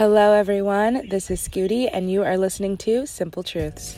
[0.00, 1.08] Hello, everyone.
[1.10, 3.94] This is Scooty, and you are listening to Simple Truths.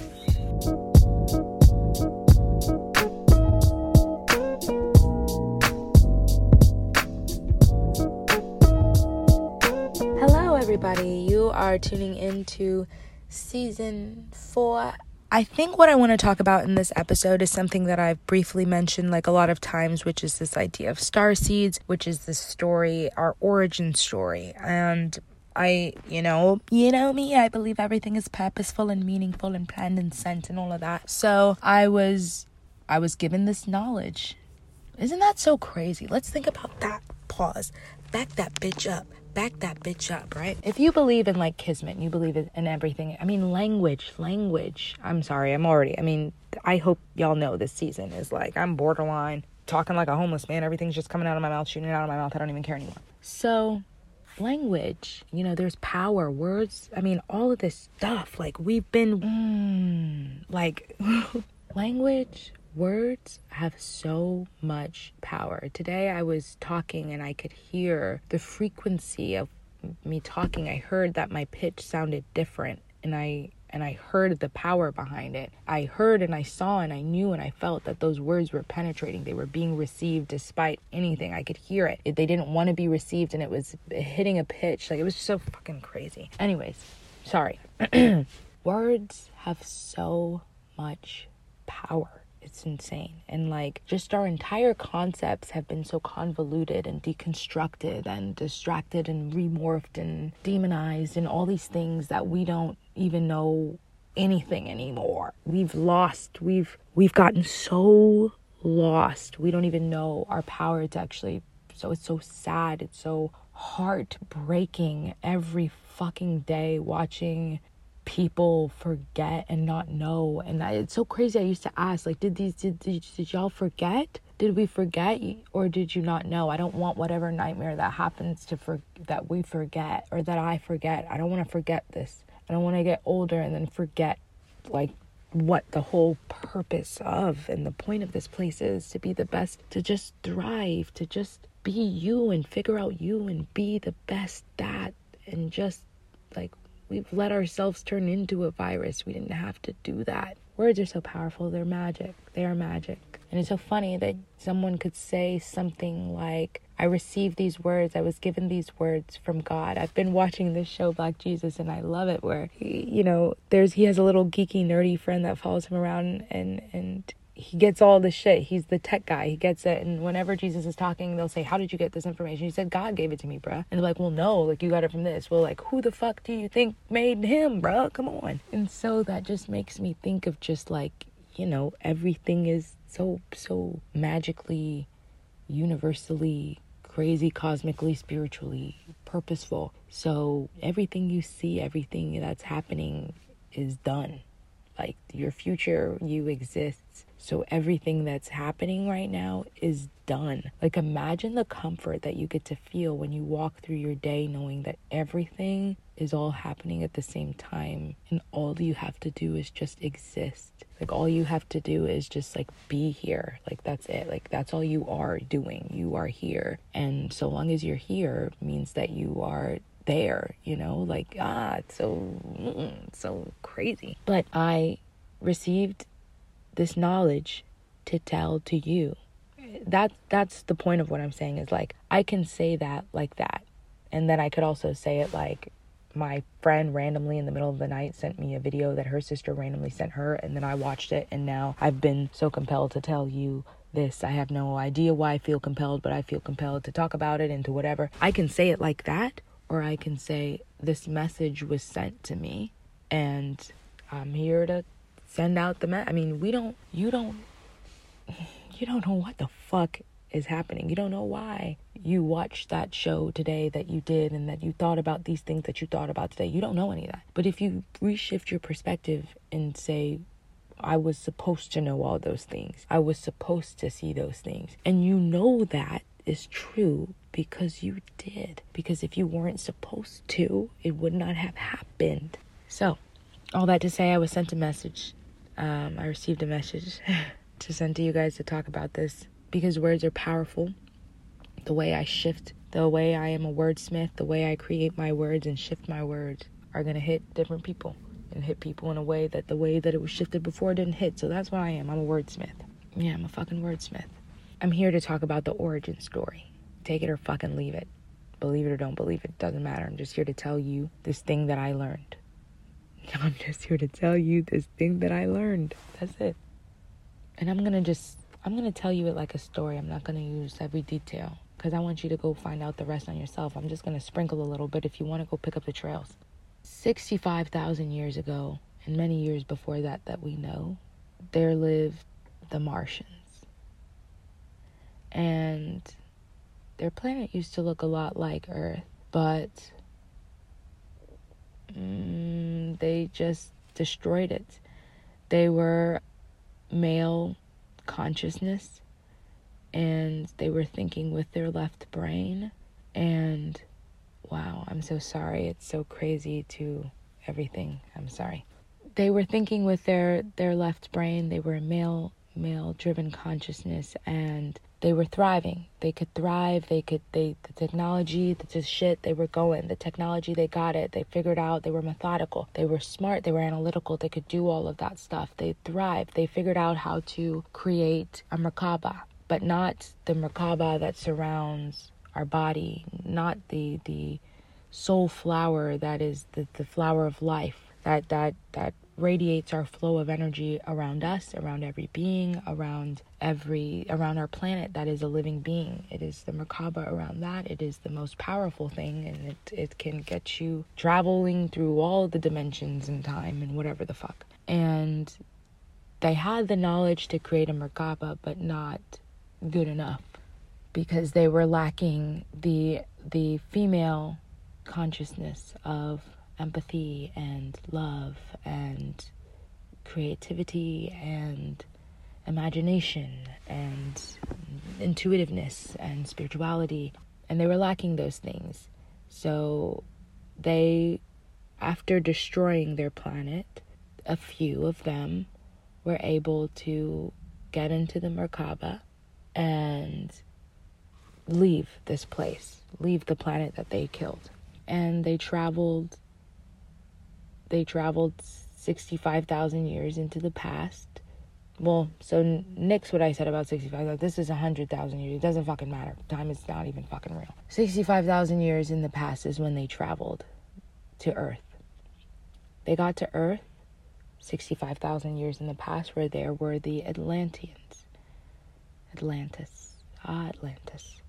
[10.18, 11.25] Hello, everybody.
[11.30, 12.89] You are tuning into
[13.29, 14.95] season four.
[15.30, 18.27] I think what I want to talk about in this episode is something that I've
[18.27, 22.09] briefly mentioned like a lot of times, which is this idea of star seeds, which
[22.09, 24.53] is the story, our origin story.
[24.59, 25.16] And
[25.55, 29.98] I, you know, you know me, I believe everything is purposeful and meaningful and planned
[29.98, 31.09] and sent and all of that.
[31.09, 32.47] So I was
[32.88, 34.37] I was given this knowledge.
[34.98, 36.06] Isn't that so crazy?
[36.06, 37.02] Let's think about that.
[37.28, 37.73] Pause.
[38.11, 39.06] Back that bitch up.
[39.34, 40.59] Back that bitch up, right?
[40.62, 43.16] If you believe in like kismet, you believe in everything.
[43.19, 44.95] I mean, language, language.
[45.03, 45.98] I'm sorry, I'm already.
[45.98, 50.16] I mean, I hope y'all know this season is like I'm borderline talking like a
[50.16, 50.64] homeless man.
[50.64, 52.33] Everything's just coming out of my mouth, shooting out of my mouth.
[52.34, 52.97] I don't even care anymore.
[53.23, 53.83] So,
[54.42, 56.91] language, you know, there's power, words.
[56.96, 58.38] I mean, all of this stuff.
[58.38, 60.97] Like we've been, mm, like,
[61.75, 65.69] language, Words have so much power.
[65.75, 69.48] Today I was talking and I could hear the frequency of
[70.06, 70.70] me talking.
[70.70, 75.34] I heard that my pitch sounded different and I and I heard the power behind
[75.34, 75.51] it.
[75.67, 78.62] I heard and I saw and I knew and I felt that those words were
[78.62, 79.25] penetrating.
[79.25, 81.33] They were being received despite anything.
[81.33, 82.01] I could hear it.
[82.05, 84.91] They didn't want to be received and it was hitting a pitch.
[84.91, 86.31] Like it was so fucking crazy.
[86.39, 86.77] Anyways,
[87.25, 87.59] sorry.
[88.64, 90.42] Words have so
[90.77, 91.29] much
[91.67, 93.23] power it's insane.
[93.29, 99.33] And like just our entire concepts have been so convoluted and deconstructed and distracted and
[99.33, 103.79] remorphed and demonized and all these things that we don't even know
[104.17, 105.33] anything anymore.
[105.45, 109.39] We've lost, we've we've gotten so lost.
[109.39, 111.43] We don't even know our power to actually
[111.75, 112.83] so it's so sad.
[112.83, 117.61] It's so heartbreaking every fucking day watching
[118.05, 120.43] people forget and not know.
[120.45, 121.39] And I, it's so crazy.
[121.39, 124.20] I used to ask like did these did, did, did y'all forget?
[124.39, 125.20] Did we forget?
[125.52, 126.48] Or did you not know?
[126.48, 130.58] I don't want whatever nightmare that happens to for that we forget or that i
[130.58, 131.06] forget.
[131.10, 134.18] I don't want to forget this don't want to get older and then forget
[134.68, 134.90] like
[135.32, 139.24] what the whole purpose of and the point of this place is to be the
[139.24, 143.94] best to just thrive to just be you and figure out you and be the
[144.06, 144.92] best that
[145.26, 145.82] and just
[146.36, 146.52] like
[146.92, 149.06] We've let ourselves turn into a virus.
[149.06, 150.36] We didn't have to do that.
[150.58, 151.48] Words are so powerful.
[151.48, 152.14] They're magic.
[152.34, 152.98] They are magic.
[153.30, 157.94] And it's so funny that someone could say something like, I received these words.
[157.94, 159.78] I was given these words from God.
[159.78, 163.34] I've been watching this show, Black Jesus, and I love it where, he, you know,
[163.50, 167.56] there's, he has a little geeky, nerdy friend that follows him around and, and he
[167.56, 168.44] gets all the shit.
[168.44, 169.28] He's the tech guy.
[169.28, 169.84] He gets it.
[169.84, 172.44] And whenever Jesus is talking, they'll say, How did you get this information?
[172.44, 173.64] He said, God gave it to me, bruh.
[173.70, 175.30] And they're like, Well, no, like you got it from this.
[175.30, 177.92] Well, like, who the fuck do you think made him, bruh?
[177.92, 178.40] Come on.
[178.52, 183.20] And so that just makes me think of just like, you know, everything is so,
[183.34, 184.86] so magically,
[185.52, 189.72] universally crazy, cosmically, spiritually purposeful.
[189.88, 193.14] So everything you see, everything that's happening
[193.52, 194.20] is done.
[194.78, 200.50] Like your future, you exist so everything that's happening right now is done.
[200.60, 204.26] Like imagine the comfort that you get to feel when you walk through your day
[204.26, 209.10] knowing that everything is all happening at the same time and all you have to
[209.10, 210.52] do is just exist.
[210.80, 213.38] Like all you have to do is just like be here.
[213.48, 214.08] Like that's it.
[214.08, 215.70] Like that's all you are doing.
[215.72, 216.58] You are here.
[216.74, 220.78] And so long as you're here means that you are there, you know?
[220.78, 223.96] Like ah, it's so mm, so crazy.
[224.06, 224.78] But I
[225.20, 225.86] received
[226.54, 227.44] this knowledge
[227.86, 228.96] to tell to you.
[229.66, 233.16] That that's the point of what I'm saying is like I can say that like
[233.16, 233.42] that.
[233.90, 235.52] And then I could also say it like
[235.94, 239.00] my friend randomly in the middle of the night sent me a video that her
[239.00, 242.70] sister randomly sent her and then I watched it and now I've been so compelled
[242.72, 244.02] to tell you this.
[244.02, 247.20] I have no idea why I feel compelled, but I feel compelled to talk about
[247.20, 247.90] it and to whatever.
[248.00, 252.16] I can say it like that or I can say this message was sent to
[252.16, 252.52] me
[252.90, 253.46] and
[253.90, 254.64] I'm here to
[255.06, 257.16] send out the me- I mean, we don't you don't
[258.59, 259.81] you don't know what the fuck
[260.11, 260.69] is happening.
[260.69, 264.53] You don't know why you watched that show today that you did and that you
[264.53, 266.26] thought about these things that you thought about today.
[266.26, 267.03] You don't know any of that.
[267.14, 270.00] But if you reshift your perspective and say,
[270.61, 274.53] I was supposed to know all those things, I was supposed to see those things,
[274.64, 278.43] and you know that is true because you did.
[278.53, 282.17] Because if you weren't supposed to, it would not have happened.
[282.49, 282.79] So,
[283.35, 284.94] all that to say, I was sent a message
[285.37, 286.81] um, I received a message
[287.42, 290.52] to send to you guys to talk about this because words are powerful.
[291.44, 294.92] The way I shift The way I am a wordsmith, the way I create my
[294.92, 296.24] words and shift my words
[296.54, 297.74] are going to hit different people
[298.12, 300.74] and hit people in a way that the way that it was shifted before didn't
[300.74, 300.98] hit.
[300.98, 301.70] So that's what I am.
[301.70, 302.28] I'm a wordsmith.
[302.76, 303.88] Yeah, I'm a fucking wordsmith.
[304.40, 306.30] I'm here to talk about the origin story.
[306.64, 307.68] Take it or fucking leave it.
[308.20, 309.64] Believe it or don't believe it, doesn't matter.
[309.64, 311.96] I'm just here to tell you this thing that I learned.
[313.00, 315.54] I'm just here to tell you this thing that I learned.
[315.80, 316.16] That's it.
[317.22, 319.56] And I'm going to just, I'm going to tell you it like a story.
[319.56, 322.56] I'm not going to use every detail because I want you to go find out
[322.56, 323.36] the rest on yourself.
[323.36, 325.44] I'm just going to sprinkle a little bit if you want to go pick up
[325.44, 325.86] the trails.
[326.42, 330.56] 65,000 years ago, and many years before that, that we know,
[331.12, 331.84] there lived
[332.30, 332.88] the Martians.
[334.90, 335.62] And
[336.56, 339.52] their planet used to look a lot like Earth, but
[341.56, 344.40] mm, they just destroyed it.
[345.08, 345.80] They were
[346.52, 347.16] male
[347.66, 348.60] consciousness
[349.54, 352.31] and they were thinking with their left brain
[352.75, 353.40] and
[354.10, 355.28] wow i'm so sorry.
[355.28, 356.70] It's so crazy to
[357.06, 357.60] everything.
[357.76, 358.25] I'm sorry.
[358.75, 361.08] They were thinking with their their left brain.
[361.08, 365.47] They were male male driven consciousness and they were thriving.
[365.61, 366.47] They could thrive.
[366.49, 369.49] They could they the technology the, the shit they were going.
[369.49, 370.73] The technology they got it.
[370.73, 372.29] They figured out they were methodical.
[372.35, 373.05] They were smart.
[373.05, 373.76] They were analytical.
[373.76, 375.11] They could do all of that stuff.
[375.19, 375.94] They thrived.
[375.94, 378.82] They figured out how to create a merkaba
[379.12, 383.99] but not the merkaba that surrounds our body not the the
[384.50, 389.78] soul flower that is the, the flower of life that that that radiates our flow
[389.78, 394.88] of energy around us, around every being, around every around our planet that is a
[394.88, 395.64] living being.
[395.70, 397.30] It is the Merkaba around that.
[397.30, 401.88] It is the most powerful thing and it it can get you traveling through all
[401.88, 404.04] the dimensions and time and whatever the fuck.
[404.26, 404.92] And
[405.80, 408.60] they had the knowledge to create a Merkaba but not
[409.30, 409.82] good enough
[410.52, 412.60] because they were lacking the
[412.90, 413.98] the female
[414.44, 415.80] consciousness of
[416.19, 418.85] empathy and love and
[419.64, 421.44] creativity and
[422.06, 422.91] imagination
[423.29, 423.81] and
[424.61, 426.73] intuitiveness and spirituality.
[427.09, 428.49] And they were lacking those things.
[428.88, 429.64] So
[430.19, 430.81] they,
[431.41, 433.41] after destroying their planet,
[433.87, 435.06] a few of them
[435.64, 436.93] were able to
[437.31, 438.61] get into the Merkaba
[439.14, 439.93] and
[441.09, 444.11] leave this place, leave the planet that they killed.
[444.47, 445.76] And they traveled
[447.32, 447.94] they traveled
[448.37, 450.69] 65,000 years into the past.
[451.40, 453.79] Well, so nix what I said about 65.
[453.81, 454.96] This is 100,000 years.
[454.96, 455.75] It doesn't fucking matter.
[455.88, 457.14] Time is not even fucking real.
[457.31, 460.05] 65,000 years in the past is when they traveled
[460.81, 461.38] to Earth.
[462.44, 463.23] They got to Earth
[463.99, 467.64] 65,000 years in the past where there were the Atlanteans.
[468.76, 469.56] Atlantis.
[469.87, 470.82] Ah, Atlantis.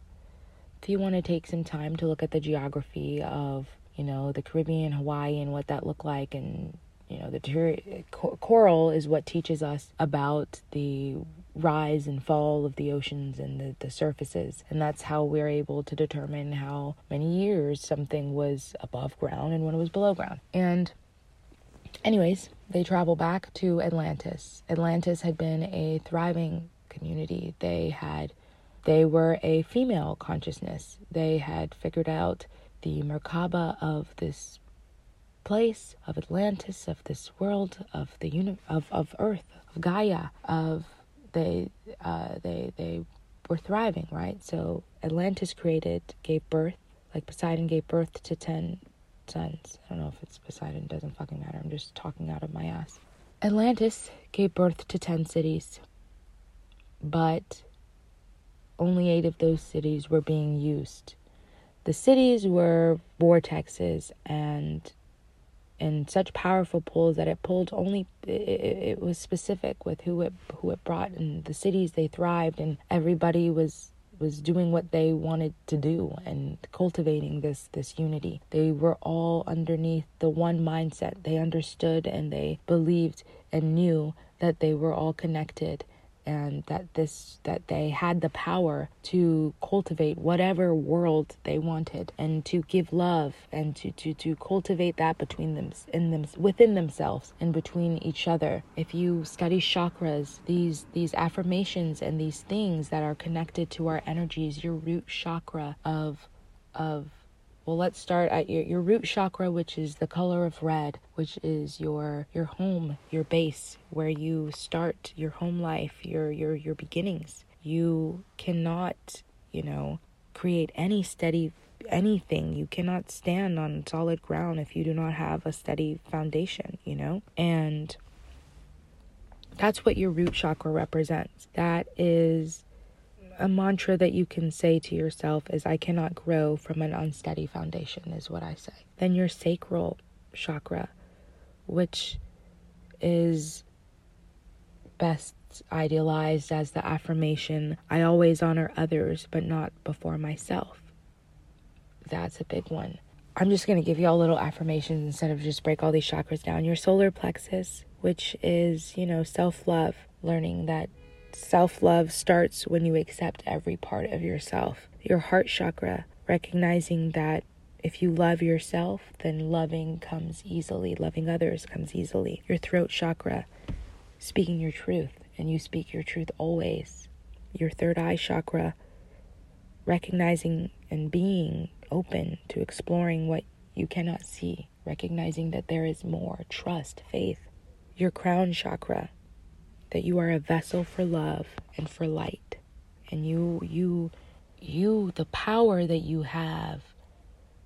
[0.81, 4.31] If you want to take some time to look at the geography of you know,
[4.31, 6.33] the Caribbean, Hawaii, and what that looked like.
[6.33, 6.77] And,
[7.09, 11.17] you know, the ter- coral is what teaches us about the
[11.55, 14.63] rise and fall of the oceans and the, the surfaces.
[14.69, 19.65] And that's how we're able to determine how many years something was above ground and
[19.65, 20.39] when it was below ground.
[20.53, 20.91] And,
[22.03, 24.63] anyways, they travel back to Atlantis.
[24.69, 27.53] Atlantis had been a thriving community.
[27.59, 28.33] They had
[28.85, 30.97] they were a female consciousness.
[31.09, 32.45] They had figured out
[32.83, 34.59] the Merkaba of this
[35.43, 40.85] place, of Atlantis, of this world, of the uni- of, of Earth, of Gaia, of
[41.31, 41.69] they
[42.01, 43.05] uh, they they
[43.49, 44.41] were thriving, right?
[44.43, 46.75] So Atlantis created, gave birth,
[47.13, 48.79] like Poseidon gave birth to ten
[49.27, 49.79] sons.
[49.85, 51.59] I don't know if it's Poseidon, doesn't fucking matter.
[51.63, 52.99] I'm just talking out of my ass.
[53.41, 55.79] Atlantis gave birth to ten cities,
[57.01, 57.63] but
[58.77, 61.15] only eight of those cities were being used
[61.83, 64.93] the cities were vortexes and
[65.79, 70.33] and such powerful pulls that it pulled only it, it, was specific with who it
[70.57, 75.11] who it brought and the cities they thrived and everybody was was doing what they
[75.11, 78.41] wanted to do and cultivating this this unity.
[78.51, 81.23] They were all underneath the one mindset.
[81.23, 85.83] They understood and they believed and knew that they were all connected
[86.25, 92.45] and that this that they had the power to cultivate whatever world they wanted and
[92.45, 97.33] to give love and to to to cultivate that between them in them within themselves
[97.39, 98.63] and between each other.
[98.75, 104.01] If you study chakras these these affirmations and these things that are connected to our
[104.05, 106.27] energies your root chakra of
[106.75, 107.07] of
[107.65, 111.39] well, let's start at your, your root chakra, which is the color of red, which
[111.41, 116.75] is your your home, your base, where you start your home life, your your your
[116.75, 117.45] beginnings.
[117.61, 119.99] You cannot, you know,
[120.33, 121.53] create any steady
[121.87, 122.53] anything.
[122.53, 126.95] You cannot stand on solid ground if you do not have a steady foundation, you
[126.95, 127.21] know?
[127.37, 127.95] And
[129.57, 131.47] that's what your root chakra represents.
[131.53, 132.63] That is
[133.39, 137.45] a mantra that you can say to yourself is I cannot grow from an unsteady
[137.45, 138.73] foundation is what I say.
[138.97, 139.97] Then your sacral
[140.33, 140.89] chakra,
[141.65, 142.17] which
[143.01, 143.63] is
[144.97, 145.35] best
[145.71, 150.81] idealized as the affirmation I always honor others but not before myself.
[152.09, 152.99] That's a big one.
[153.35, 156.07] I'm just going to give you all little affirmations instead of just break all these
[156.09, 156.65] chakras down.
[156.65, 160.89] Your solar plexus, which is, you know, self love, learning that
[161.35, 164.87] self love starts when you accept every part of yourself.
[165.01, 167.43] Your heart chakra, recognizing that
[167.83, 172.41] if you love yourself, then loving comes easily, loving others comes easily.
[172.47, 173.45] Your throat chakra,
[174.19, 177.09] speaking your truth, and you speak your truth always.
[177.51, 178.73] Your third eye chakra,
[179.85, 183.43] recognizing and being open to exploring what
[183.75, 187.39] you cannot see, recognizing that there is more, trust, faith.
[187.95, 189.09] Your crown chakra,
[189.93, 191.47] that you are a vessel for love
[191.77, 192.57] and for light.
[193.09, 194.11] And you, you,
[194.59, 196.81] you, the power that you have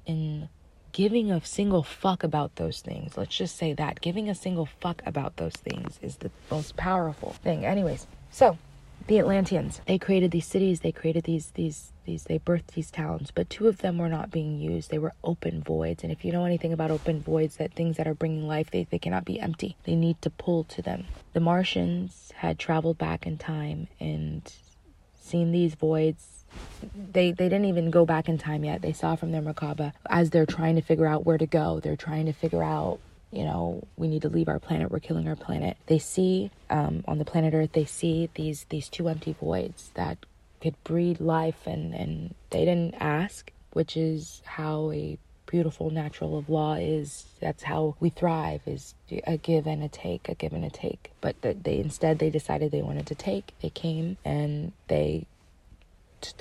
[0.05, 0.50] in
[0.91, 3.17] giving a single fuck about those things.
[3.17, 4.01] Let's just say that.
[4.01, 7.65] Giving a single fuck about those things is the most powerful thing.
[7.65, 8.57] Anyways, so
[9.07, 13.30] the Atlanteans, they created these cities, they created these these these they birthed these towns,
[13.30, 14.90] but two of them were not being used.
[14.90, 16.02] They were open voids.
[16.02, 18.88] And if you know anything about open voids, that things that are bringing life, they,
[18.90, 19.78] they cannot be empty.
[19.84, 21.06] They need to pull to them.
[21.34, 24.52] The Martians had traveled back in time and
[25.20, 26.38] seen these voids
[27.12, 28.82] they they didn't even go back in time yet.
[28.82, 31.80] They saw from their Merkaba as they're trying to figure out where to go.
[31.80, 33.00] They're trying to figure out,
[33.32, 34.92] you know, we need to leave our planet.
[34.92, 35.78] We're killing our planet.
[35.88, 37.74] They see um, on the planet Earth.
[37.74, 40.18] They see these these two empty voids that
[40.62, 46.50] could breed life, and and they didn't ask, which is how a beautiful natural of
[46.50, 48.94] law is that's how we thrive is
[49.26, 52.30] a give and a take a give and a take but that they instead they
[52.30, 55.26] decided they wanted to take they came and they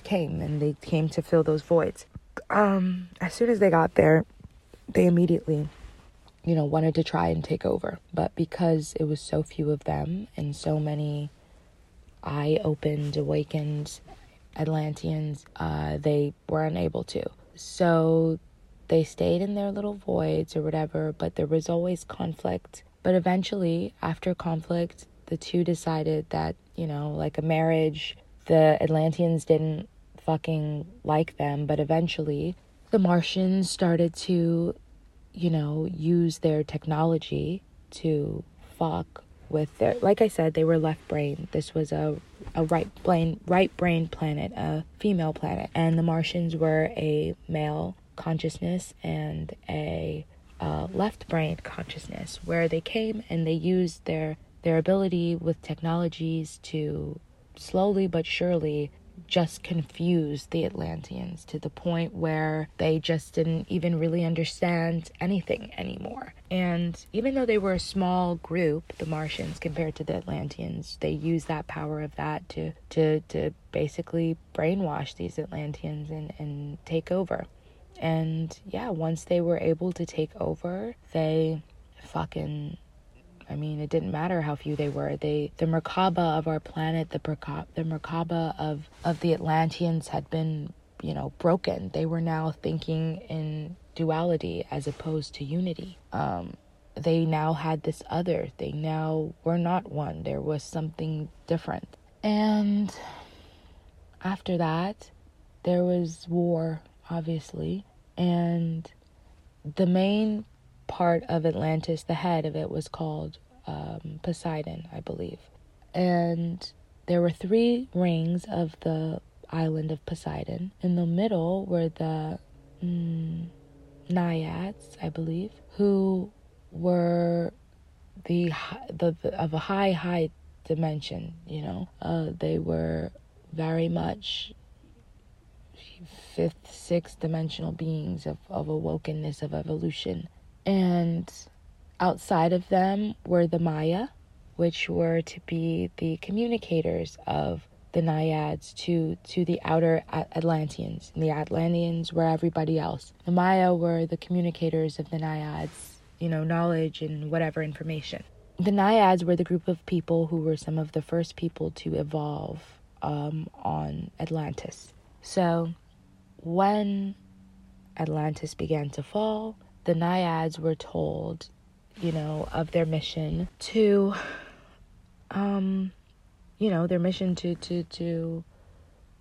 [0.04, 2.06] came and they came to fill those voids.
[2.50, 4.24] Um, as soon as they got there,
[4.88, 5.68] they immediately,
[6.44, 7.98] you know, wanted to try and take over.
[8.14, 11.30] But because it was so few of them and so many
[12.26, 14.00] eye opened, awakened
[14.56, 17.22] Atlanteans, uh, they were unable to.
[17.54, 18.38] So
[18.88, 22.82] they stayed in their little voids or whatever, but there was always conflict.
[23.02, 28.16] But eventually, after conflict, the two decided that, you know, like a marriage
[28.46, 29.88] the Atlanteans didn't
[30.24, 32.56] fucking like them, but eventually
[32.90, 34.74] the Martians started to,
[35.32, 38.42] you know, use their technology to
[38.78, 41.48] fuck with their like I said, they were left brain.
[41.52, 42.16] This was a
[42.54, 45.70] a right brain right brain planet, a female planet.
[45.74, 50.26] And the Martians were a male consciousness and a
[50.60, 56.58] uh, left brain consciousness where they came and they used their their ability with technologies
[56.62, 57.20] to
[57.56, 58.90] slowly but surely
[59.26, 65.72] just confused the Atlanteans to the point where they just didn't even really understand anything
[65.76, 66.34] anymore.
[66.50, 71.10] And even though they were a small group, the Martians compared to the Atlanteans, they
[71.10, 77.10] used that power of that to to to basically brainwash these Atlanteans and, and take
[77.10, 77.46] over.
[77.98, 81.62] And yeah, once they were able to take over, they
[82.04, 82.78] fucking
[83.48, 85.16] I mean, it didn't matter how few they were.
[85.16, 87.20] They, the Merkaba of our planet, the
[87.74, 90.72] the Merkaba of of the Atlanteans had been,
[91.02, 91.90] you know, broken.
[91.94, 95.98] They were now thinking in duality as opposed to unity.
[96.12, 96.56] Um,
[96.94, 98.48] they now had this other.
[98.58, 100.22] They now were not one.
[100.22, 101.96] There was something different.
[102.22, 102.92] And
[104.24, 105.10] after that,
[105.62, 107.84] there was war, obviously,
[108.16, 108.90] and
[109.76, 110.44] the main
[110.86, 115.38] part of Atlantis, the head of it was called um, Poseidon, I believe.
[115.94, 116.70] And
[117.06, 120.72] there were three rings of the island of Poseidon.
[120.82, 122.38] In the middle were the
[122.82, 123.46] mm,
[124.08, 126.30] naiads, I believe, who
[126.72, 127.52] were
[128.24, 128.52] the,
[128.90, 130.30] the, the of a high high
[130.64, 131.34] dimension.
[131.46, 133.10] You know, uh, they were
[133.52, 134.52] very much
[136.34, 140.28] fifth, sixth dimensional beings of, of awokenness, of evolution.
[140.66, 141.32] And
[142.00, 144.08] outside of them were the Maya,
[144.56, 151.12] which were to be the communicators of the Naiads to, to the outer Atlanteans.
[151.14, 153.12] And the Atlanteans were everybody else.
[153.24, 158.24] The Maya were the communicators of the Naiads, you know, knowledge and whatever information.
[158.58, 161.94] The Naiads were the group of people who were some of the first people to
[161.94, 162.60] evolve
[163.02, 164.92] um, on Atlantis.
[165.22, 165.72] So
[166.42, 167.14] when
[167.98, 171.48] Atlantis began to fall, the naiads were told,
[172.00, 174.14] you know, of their mission to,
[175.30, 175.92] um,
[176.58, 178.44] you know, their mission to to to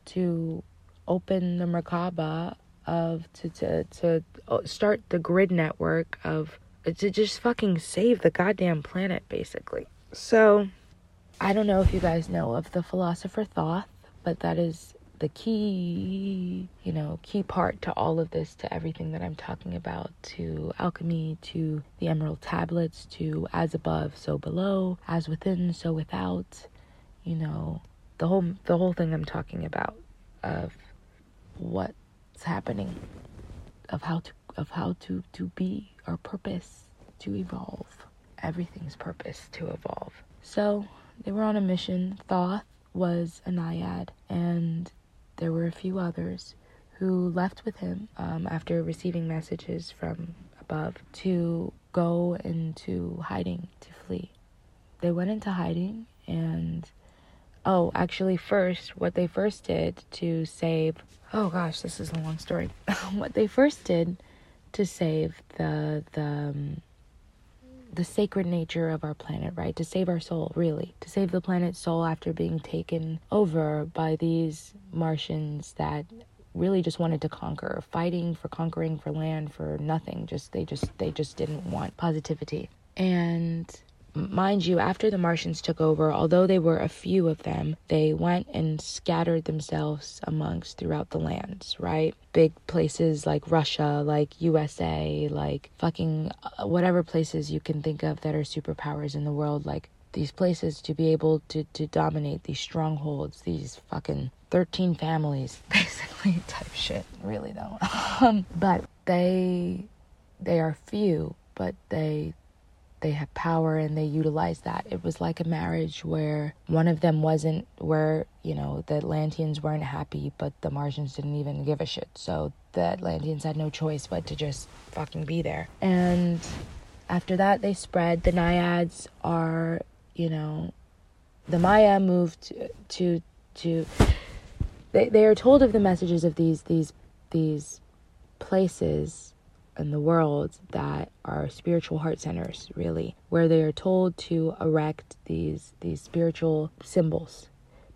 [0.05, 0.63] to
[1.07, 2.55] open the Merkaba
[2.88, 8.31] of to to to uh, start the grid network of to just fucking save the
[8.31, 9.88] goddamn planet, basically.
[10.12, 10.67] So,
[11.39, 13.86] I don't know if you guys know of the philosopher Thoth,
[14.24, 19.12] but that is the key, you know, key part to all of this, to everything
[19.12, 24.98] that I'm talking about, to alchemy, to the emerald tablets, to as above, so below,
[25.07, 26.67] as within, so without,
[27.24, 27.81] you know,
[28.17, 29.95] the whole the whole thing I'm talking about
[30.43, 30.74] of
[31.57, 32.98] what's happening,
[33.89, 36.88] of how to of how to to be, our purpose
[37.19, 38.05] to evolve.
[38.41, 40.24] Everything's purpose to evolve.
[40.41, 40.86] So
[41.24, 42.19] they were on a mission.
[42.27, 44.91] Thoth was a naiad, and
[45.38, 46.56] there were a few others
[47.00, 53.89] who left with him um, after receiving messages from above to go into hiding, to
[54.06, 54.32] flee.
[55.01, 56.89] They went into hiding, and
[57.65, 60.96] oh, actually, first, what they first did to save
[61.36, 62.70] oh gosh, this is a long story.
[63.13, 64.18] what they first did
[64.72, 66.82] to save the the um,
[67.96, 69.75] the sacred nature of our planet, right?
[69.75, 70.94] To save our soul, really.
[71.02, 76.06] To save the planet's soul after being taken over by these Martians that
[76.54, 80.25] really just wanted to conquer, fighting for conquering for land for nothing.
[80.25, 82.70] Just they just they just didn't want positivity.
[82.98, 83.68] And
[84.15, 88.13] mind you, after the Martians took over, although they were a few of them, they
[88.13, 92.15] went and scattered themselves amongst throughout the lands, right?
[92.34, 98.22] Big places like Russia, like USA, like fucking uh, whatever places you can think of
[98.22, 102.43] that are superpowers in the world, like these places to be able to, to dominate
[102.43, 107.77] these strongholds, these fucking 13 families, basically type shit, really though.
[108.22, 109.84] Um, but they
[110.39, 112.34] they are few, but they
[113.06, 114.84] they have power and they utilize that.
[114.90, 119.62] It was like a marriage where one of them wasn't, where, you know, the Atlanteans
[119.62, 122.10] weren't happy, but the Martians didn't even give a shit.
[122.15, 125.68] So the Atlanteans had no choice but to just fucking be there.
[125.82, 126.39] And
[127.08, 128.24] after that, they spread.
[128.24, 129.82] The Naiads are,
[130.15, 130.74] you know,
[131.48, 132.54] the Maya moved
[132.89, 133.22] to,
[133.54, 133.86] to,
[134.94, 136.91] they, they are told of the messages of these, these,
[137.30, 137.82] these
[138.39, 139.35] places
[139.78, 145.16] in the world that are spiritual heart centers really where they are told to erect
[145.26, 147.50] these these spiritual symbols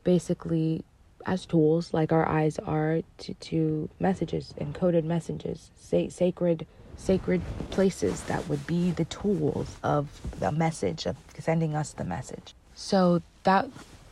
[0.04, 0.84] basically
[1.26, 6.66] as tools like our eyes are to, to messages encoded messages say sacred
[7.00, 12.54] sacred places that would be the tools of the message of sending us the message.
[12.76, 13.68] So that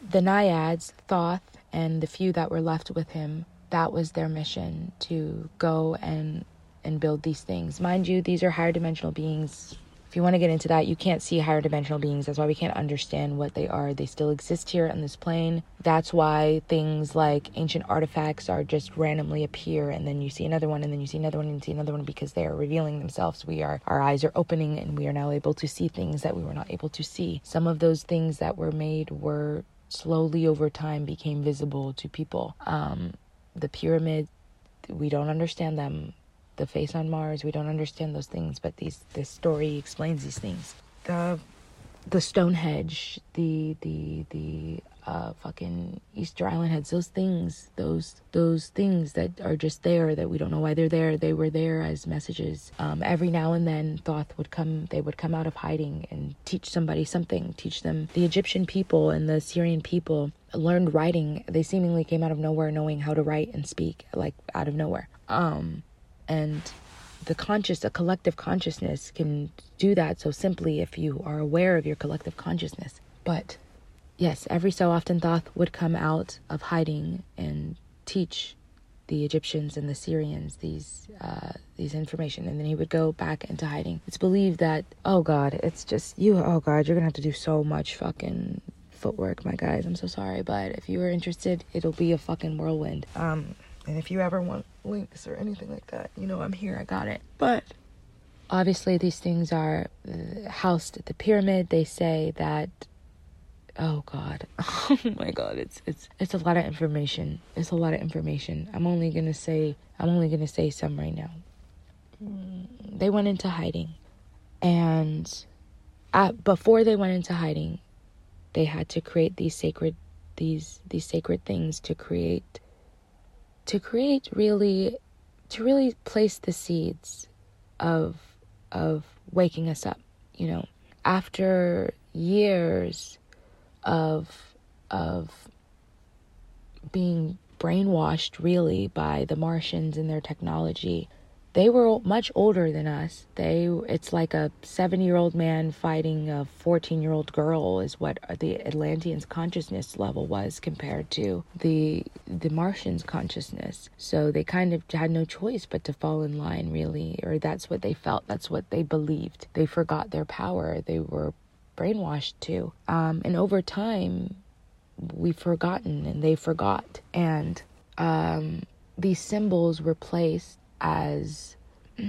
[0.10, 1.42] the naiads thoth
[1.74, 6.46] and the few that were left with him that was their mission to go and
[6.88, 7.80] and build these things.
[7.80, 9.76] Mind you, these are higher dimensional beings.
[10.10, 12.26] If you want to get into that, you can't see higher dimensional beings.
[12.26, 13.93] That's why we can't understand what they are.
[13.93, 15.63] They still exist here on this plane.
[15.84, 20.69] That's why things like ancient artifacts are just randomly appear and then you see another
[20.69, 23.00] one and then you see another one and see another one because they are revealing
[23.00, 23.45] themselves.
[23.45, 26.38] We are our eyes are opening and we are now able to see things that
[26.38, 27.41] we were not able to see.
[27.43, 32.56] Some of those things that were made were slowly over time became visible to people.
[32.65, 33.13] Um,
[33.56, 34.30] the pyramid,
[34.88, 36.13] we don't understand them
[36.58, 37.43] the face on Mars.
[37.43, 40.76] We don't understand those things, but these this story explains these things.
[41.06, 41.39] The
[42.10, 49.13] the Stonehenge, the the the uh, fucking Easter Island heads, those things, those those things
[49.13, 51.17] that are just there that we don't know why they're there.
[51.17, 52.72] They were there as messages.
[52.78, 54.86] Um, every now and then, Thoth would come.
[54.86, 57.54] They would come out of hiding and teach somebody something.
[57.58, 58.10] Teach them.
[58.13, 61.43] The Egyptian people and the Syrian people learned writing.
[61.48, 64.76] They seemingly came out of nowhere, knowing how to write and speak, like out of
[64.76, 65.08] nowhere.
[65.30, 65.84] Um,
[66.28, 66.62] and
[67.26, 71.86] the conscious, a collective consciousness can do that so simply if you are aware of
[71.86, 73.00] your collective consciousness.
[73.24, 73.58] But
[74.18, 78.56] yes, every so often Thoth would come out of hiding and teach
[79.08, 83.46] the Egyptians and the Syrians these uh, these information, and then he would go back
[83.50, 84.02] into hiding.
[84.08, 86.38] It's believed that oh god, it's just you.
[86.38, 88.62] Oh god, you're gonna have to do so much fucking
[88.92, 89.86] footwork, my guys.
[89.86, 93.06] I'm so sorry, but if you are interested, it'll be a fucking whirlwind.
[93.16, 93.56] Um,
[93.88, 96.78] and if you ever want links or anything like that, you know I'm here.
[96.80, 97.21] I got it.
[97.38, 97.63] But
[98.50, 101.69] obviously, these things are uh, housed at the pyramid.
[101.69, 102.69] They say that.
[103.80, 104.45] Oh God!
[104.89, 105.58] Oh my God!
[105.58, 107.41] It's it's it's a lot of information.
[107.56, 108.69] It's a lot of information.
[108.73, 111.30] I'm only gonna say I'm only gonna say some right now.
[112.23, 112.67] Mm,
[113.00, 113.89] they went into hiding,
[114.62, 115.45] and
[116.13, 117.80] at, before they went into hiding,
[118.54, 119.95] they had to create these sacred
[120.38, 122.60] these these sacred things to create
[123.68, 124.98] to create really
[125.50, 127.28] to really place the seeds
[127.80, 128.16] of
[128.72, 130.00] of waking us up,
[130.36, 130.66] you know.
[131.06, 133.18] After years
[133.84, 134.56] of
[134.92, 135.30] of
[136.92, 141.10] being brainwashed really by the Martians and their technology
[141.58, 143.26] they were much older than us.
[143.34, 149.98] They it's like a 7-year-old man fighting a 14-year-old girl is what the Atlanteans consciousness
[149.98, 153.89] level was compared to the the Martians consciousness.
[153.98, 157.72] So they kind of had no choice but to fall in line really or that's
[157.72, 159.48] what they felt, that's what they believed.
[159.54, 160.82] They forgot their power.
[160.82, 161.34] They were
[161.76, 162.72] brainwashed too.
[162.88, 164.36] Um, and over time
[165.12, 167.63] we've forgotten and they forgot and
[167.98, 168.62] um,
[168.96, 170.60] these symbols were placed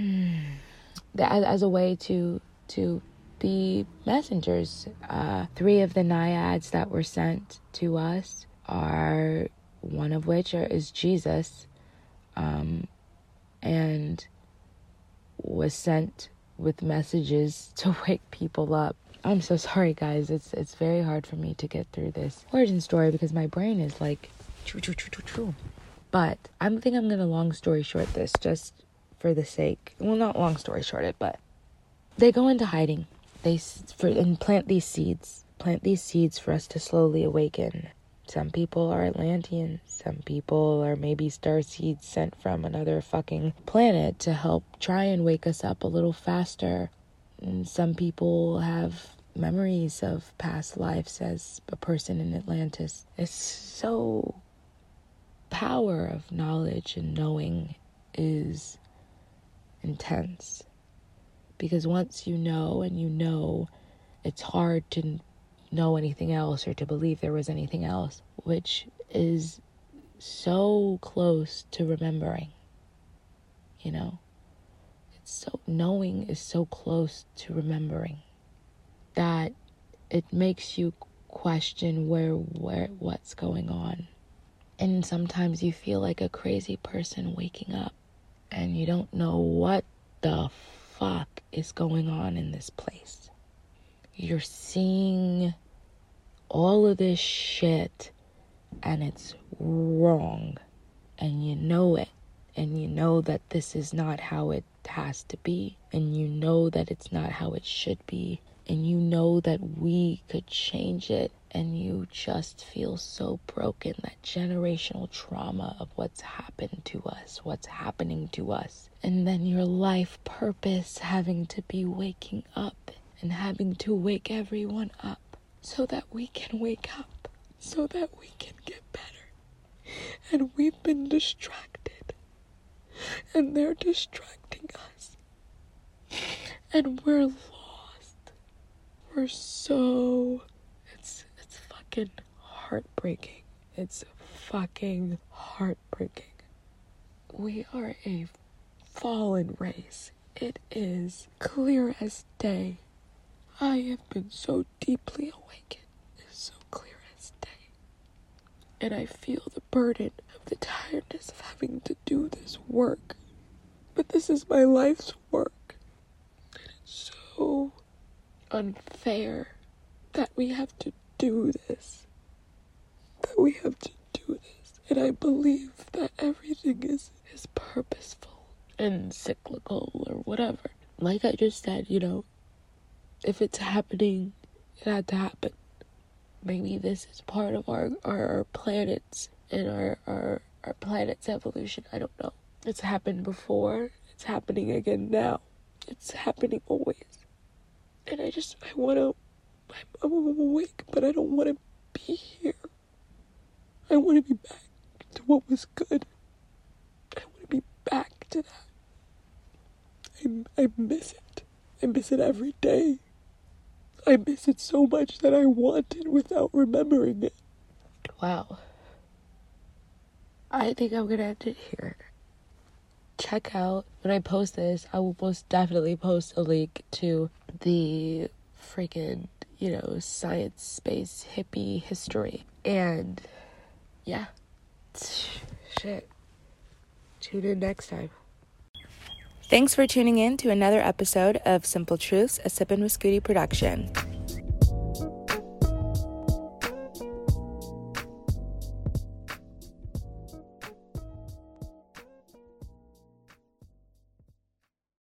[1.19, 3.01] as as a way to to
[3.39, 4.87] be messengers.
[5.09, 9.47] Uh, three of the naiads that were sent to us are
[9.81, 11.65] one of which are, is Jesus,
[12.35, 12.87] um,
[13.61, 14.27] and
[15.41, 18.95] was sent with messages to wake people up.
[19.23, 20.29] I'm so sorry, guys.
[20.29, 23.81] It's it's very hard for me to get through this origin story because my brain
[23.81, 24.29] is like,
[24.63, 25.55] choo choo choo choo choo.
[26.11, 28.73] But I think I'm gonna long story short this just
[29.19, 31.39] for the sake, well, not long story short it, but
[32.17, 33.05] they go into hiding.
[33.43, 37.89] They for and plant these seeds, plant these seeds for us to slowly awaken.
[38.27, 39.79] Some people are Atlanteans.
[39.87, 45.25] Some people are maybe star seeds sent from another fucking planet to help try and
[45.25, 46.91] wake us up a little faster.
[47.41, 53.05] And some people have memories of past lives as a person in Atlantis.
[53.17, 54.35] It's so
[55.49, 57.75] power of knowledge and knowing
[58.13, 58.77] is
[59.81, 60.63] intense.
[61.57, 63.67] Because once you know and you know,
[64.23, 65.19] it's hard to
[65.71, 69.61] know anything else or to believe there was anything else, which is
[70.17, 72.49] so close to remembering.
[73.81, 74.19] You know?
[75.15, 78.17] It's so knowing is so close to remembering
[79.15, 79.53] that
[80.09, 80.93] it makes you
[81.27, 84.07] question where where what's going on.
[84.79, 87.93] And sometimes you feel like a crazy person waking up
[88.49, 89.83] and you don't know what
[90.21, 90.49] the
[90.97, 93.29] fuck is going on in this place.
[94.15, 95.53] You're seeing
[96.47, 98.11] all of this shit
[98.81, 100.57] and it's wrong.
[101.17, 102.09] And you know it.
[102.55, 105.75] And you know that this is not how it has to be.
[105.91, 108.39] And you know that it's not how it should be
[108.69, 114.21] and you know that we could change it and you just feel so broken that
[114.21, 120.19] generational trauma of what's happened to us, what's happening to us, and then your life
[120.23, 126.27] purpose having to be waking up and having to wake everyone up so that we
[126.27, 127.27] can wake up,
[127.57, 129.05] so that we can get better.
[130.31, 132.13] And we've been distracted,
[133.33, 135.17] and they're distracting us,
[136.71, 137.58] and we're lost.
[139.19, 140.43] We're so
[140.93, 143.43] it's it's fucking heartbreaking.
[143.75, 146.37] It's fucking heartbreaking.
[147.33, 148.27] We are a
[148.85, 150.13] fallen race.
[150.37, 152.77] It is clear as day.
[153.59, 155.83] I have been so deeply awakened.
[156.19, 157.73] It's so clear as day.
[158.79, 163.17] And I feel the burden of the tiredness of having to do this work.
[163.95, 165.75] But this is my life's work.
[166.53, 167.73] And it's so
[168.51, 169.49] unfair
[170.13, 172.07] that we have to do this.
[173.21, 174.79] That we have to do this.
[174.89, 180.71] And I believe that everything is, is purposeful and cyclical or whatever.
[180.99, 182.25] Like I just said, you know,
[183.23, 184.33] if it's happening,
[184.81, 185.53] it had to happen.
[186.43, 191.85] Maybe this is part of our, our, our planets and our, our, our planet's evolution.
[191.91, 192.33] I don't know.
[192.65, 193.91] It's happened before.
[194.13, 195.41] It's happening again now.
[195.87, 197.18] It's happening always.
[198.09, 199.15] And I just, I want to
[200.03, 201.57] I'm, I'm awake, but I don't want to
[201.93, 202.53] be here.
[203.89, 204.61] I want to be back
[205.15, 206.05] to what was good.
[207.17, 208.63] I want to be back to that.
[210.57, 211.43] I, I miss it.
[211.81, 212.99] I miss it every day.
[214.05, 217.33] I miss it so much that I want it without remembering it.
[218.21, 218.59] Wow.
[220.51, 221.97] I think I'm gonna end it here.
[223.19, 227.29] Check out when I post this, I will most definitely post a link to
[227.61, 228.29] the
[228.59, 229.27] freaking
[229.59, 232.45] you know, science, space, hippie history.
[232.65, 233.21] And
[234.05, 234.27] yeah,
[235.79, 236.09] shit.
[237.19, 238.09] Tune in next time.
[239.49, 243.91] Thanks for tuning in to another episode of Simple Truths, a Sippin' with Scooty production.